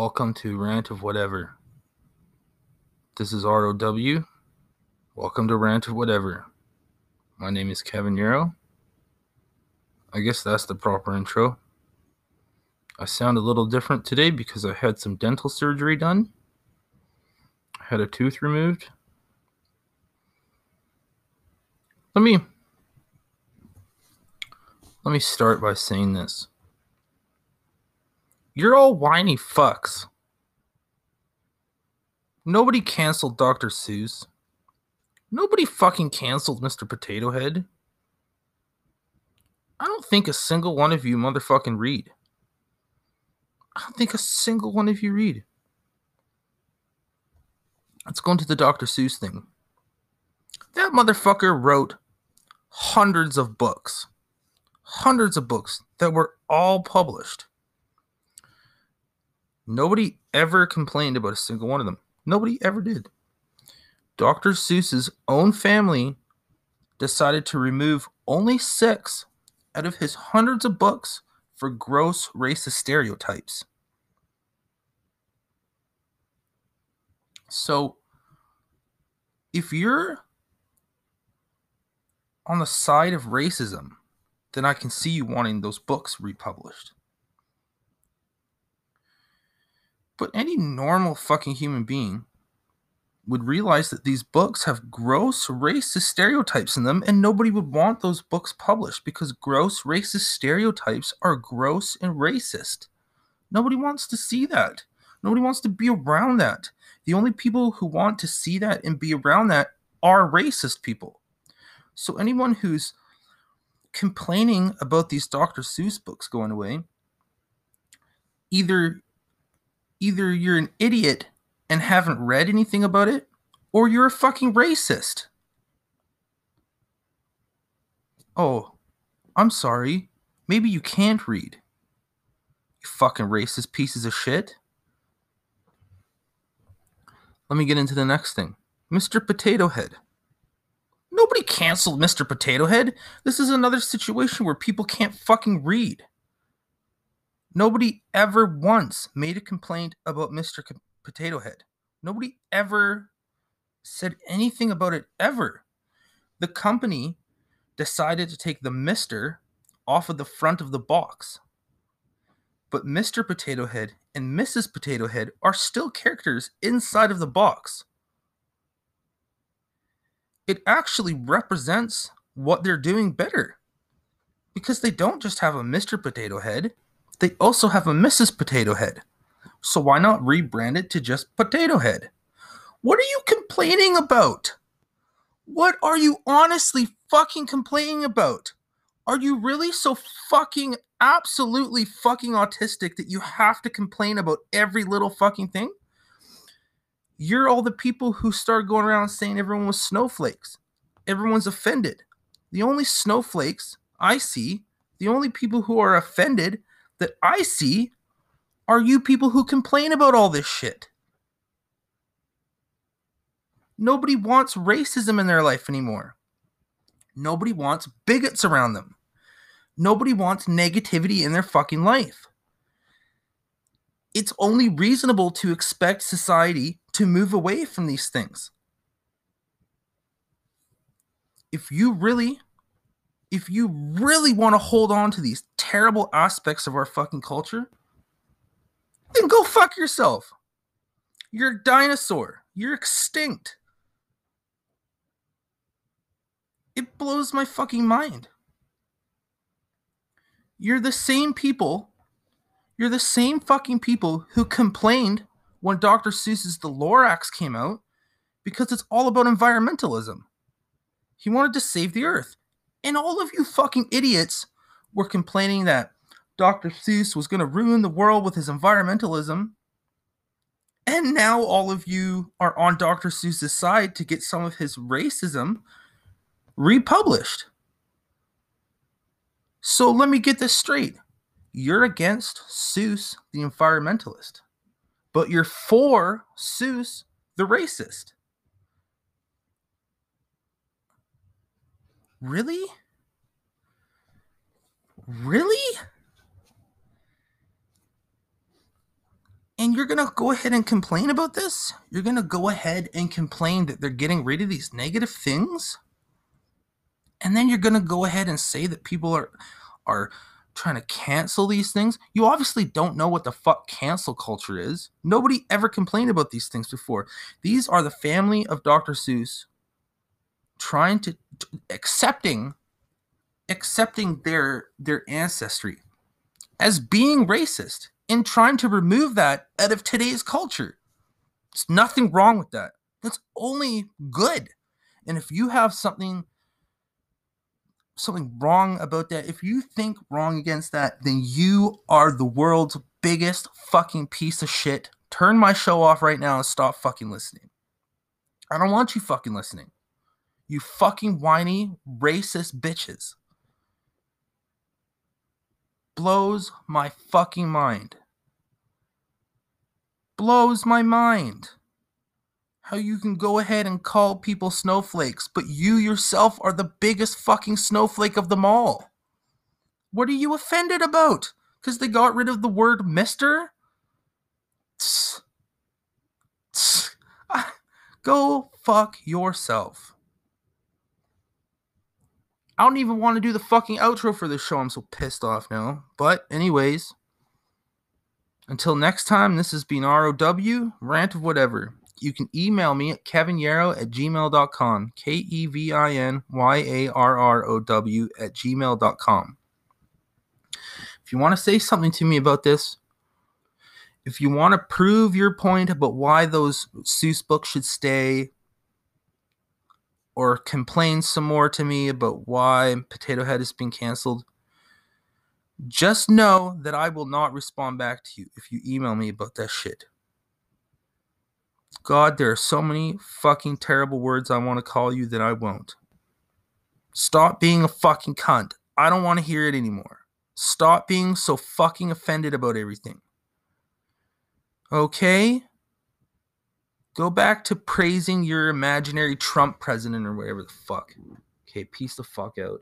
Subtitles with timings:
[0.00, 1.58] Welcome to Rant of Whatever.
[3.18, 4.24] This is ROW.
[5.14, 6.46] Welcome to Rant of Whatever.
[7.36, 8.54] My name is Kevin Yarrow.
[10.10, 11.58] I guess that's the proper intro.
[12.98, 16.30] I sound a little different today because I had some dental surgery done.
[17.78, 18.88] I had a tooth removed.
[22.14, 22.38] Let me
[25.04, 26.46] let me start by saying this.
[28.60, 30.04] You're all whiny fucks.
[32.44, 33.68] Nobody canceled Dr.
[33.68, 34.26] Seuss.
[35.30, 36.86] Nobody fucking canceled Mr.
[36.86, 37.64] Potato Head.
[39.80, 42.10] I don't think a single one of you motherfucking read.
[43.74, 45.44] I don't think a single one of you read.
[48.04, 48.84] Let's go into the Dr.
[48.84, 49.44] Seuss thing.
[50.74, 51.94] That motherfucker wrote
[52.68, 54.08] hundreds of books.
[54.82, 57.46] Hundreds of books that were all published.
[59.70, 61.98] Nobody ever complained about a single one of them.
[62.26, 63.08] Nobody ever did.
[64.16, 64.50] Dr.
[64.50, 66.16] Seuss's own family
[66.98, 69.26] decided to remove only six
[69.76, 71.22] out of his hundreds of books
[71.54, 73.64] for gross racist stereotypes.
[77.48, 77.98] So,
[79.52, 80.18] if you're
[82.44, 83.90] on the side of racism,
[84.52, 86.90] then I can see you wanting those books republished.
[90.20, 92.26] But any normal fucking human being
[93.26, 98.00] would realize that these books have gross racist stereotypes in them, and nobody would want
[98.00, 102.88] those books published because gross racist stereotypes are gross and racist.
[103.50, 104.84] Nobody wants to see that.
[105.22, 106.68] Nobody wants to be around that.
[107.06, 109.68] The only people who want to see that and be around that
[110.02, 111.18] are racist people.
[111.94, 112.92] So anyone who's
[113.92, 115.62] complaining about these Dr.
[115.62, 116.80] Seuss books going away,
[118.50, 119.00] either
[120.00, 121.26] either you're an idiot
[121.68, 123.28] and haven't read anything about it,
[123.72, 125.26] or you're a fucking racist.
[128.36, 128.72] Oh,
[129.36, 130.08] I'm sorry.
[130.48, 131.58] Maybe you can't read.
[132.82, 134.56] You fucking racist pieces of shit.
[137.48, 138.56] Let me get into the next thing.
[138.92, 139.24] Mr.
[139.24, 139.96] Potato Head.
[141.12, 142.26] Nobody canceled Mr.
[142.26, 142.94] Potato Head.
[143.24, 146.04] This is another situation where people can't fucking read.
[147.54, 150.62] Nobody ever once made a complaint about Mr.
[151.02, 151.64] Potato Head.
[152.02, 153.10] Nobody ever
[153.82, 155.64] said anything about it ever.
[156.38, 157.16] The company
[157.76, 159.36] decided to take the Mr.
[159.86, 161.40] off of the front of the box.
[162.70, 163.26] But Mr.
[163.26, 164.72] Potato Head and Mrs.
[164.72, 167.84] Potato Head are still characters inside of the box.
[170.46, 173.58] It actually represents what they're doing better
[174.54, 176.00] because they don't just have a Mr.
[176.00, 176.72] Potato Head
[177.20, 178.36] they also have a Mrs.
[178.36, 179.02] Potato Head.
[179.62, 182.10] So why not rebrand it to just Potato Head?
[182.82, 184.56] What are you complaining about?
[185.44, 188.52] What are you honestly fucking complaining about?
[189.06, 189.96] Are you really so
[190.30, 195.72] fucking absolutely fucking autistic that you have to complain about every little fucking thing?
[197.18, 200.58] You're all the people who start going around saying everyone was snowflakes.
[201.06, 202.02] Everyone's offended.
[202.52, 204.62] The only snowflakes I see,
[204.98, 206.62] the only people who are offended
[207.00, 207.90] that I see
[208.68, 210.88] are you people who complain about all this shit.
[213.76, 216.14] Nobody wants racism in their life anymore.
[217.16, 218.94] Nobody wants bigots around them.
[219.76, 222.26] Nobody wants negativity in their fucking life.
[224.14, 228.50] It's only reasonable to expect society to move away from these things.
[231.50, 232.40] If you really
[233.30, 237.70] if you really want to hold on to these terrible aspects of our fucking culture,
[239.14, 240.32] then go fuck yourself.
[241.30, 242.42] You're a dinosaur.
[242.54, 243.56] You're extinct.
[246.74, 248.28] It blows my fucking mind.
[250.58, 251.90] You're the same people.
[252.76, 255.24] You're the same fucking people who complained
[255.60, 256.10] when Dr.
[256.10, 257.80] Seuss's The Lorax came out
[258.44, 260.22] because it's all about environmentalism.
[261.16, 262.36] He wanted to save the earth.
[262.82, 264.46] And all of you fucking idiots
[264.94, 265.92] were complaining that
[266.38, 266.70] Dr.
[266.70, 269.50] Seuss was going to ruin the world with his environmentalism.
[270.86, 273.10] And now all of you are on Dr.
[273.10, 275.58] Seuss's side to get some of his racism
[276.56, 277.46] republished.
[279.60, 280.96] So let me get this straight.
[281.52, 284.40] You're against Seuss, the environmentalist,
[285.12, 287.04] but you're for Seuss,
[287.36, 288.12] the racist.
[292.20, 292.64] Really?
[295.06, 295.78] Really?
[299.58, 301.74] And you're going to go ahead and complain about this?
[301.90, 305.78] You're going to go ahead and complain that they're getting rid of these negative things?
[307.20, 309.30] And then you're going to go ahead and say that people are
[309.86, 310.10] are
[310.54, 311.98] trying to cancel these things.
[312.14, 314.90] You obviously don't know what the fuck cancel culture is.
[315.02, 317.06] Nobody ever complained about these things before.
[317.42, 318.92] These are the family of Dr.
[318.92, 319.46] Seuss
[320.58, 321.16] trying to
[321.68, 322.54] accepting
[323.48, 325.78] accepting their their ancestry
[326.60, 330.78] as being racist and trying to remove that out of today's culture.
[331.52, 332.72] There's nothing wrong with that.
[333.02, 334.50] That's only good.
[335.06, 336.24] And if you have something
[337.96, 342.76] something wrong about that, if you think wrong against that, then you are the world's
[343.02, 344.90] biggest fucking piece of shit.
[345.10, 347.50] Turn my show off right now and stop fucking listening.
[348.50, 349.70] I don't want you fucking listening.
[350.50, 353.14] You fucking whiny, racist bitches.
[355.94, 357.94] Blows my fucking mind.
[360.18, 361.50] Blows my mind
[362.62, 367.18] how you can go ahead and call people snowflakes, but you yourself are the biggest
[367.18, 368.90] fucking snowflake of them all.
[369.92, 371.32] What are you offended about?
[371.60, 373.52] Because they got rid of the word mister?
[374.80, 375.22] Tss.
[376.52, 376.96] Tss.
[378.02, 379.89] Go fuck yourself.
[382.60, 384.58] I don't even want to do the fucking outro for this show.
[384.58, 385.84] I'm so pissed off now.
[385.96, 386.92] But, anyways,
[388.48, 393.04] until next time, this has been ROW, Rant of Whatever you can email me at
[393.04, 394.92] kevinyarrow at gmail.com.
[394.96, 399.36] K E V I N Y A R R O W at gmail.com.
[401.04, 402.78] If you want to say something to me about this,
[404.04, 408.30] if you want to prove your point about why those Seuss books should stay,
[410.20, 414.22] or complain some more to me about why Potato Head is being canceled,
[415.66, 419.36] just know that I will not respond back to you if you email me about
[419.36, 419.84] that shit.
[421.84, 425.32] God, there are so many fucking terrible words I want to call you that I
[425.32, 425.74] won't.
[426.92, 428.52] Stop being a fucking cunt.
[428.76, 430.00] I don't want to hear it anymore.
[430.34, 433.00] Stop being so fucking offended about everything.
[434.70, 435.44] Okay?
[436.94, 440.94] Go back to praising your imaginary Trump president or whatever the fuck.
[441.48, 442.60] Okay, peace the fuck out.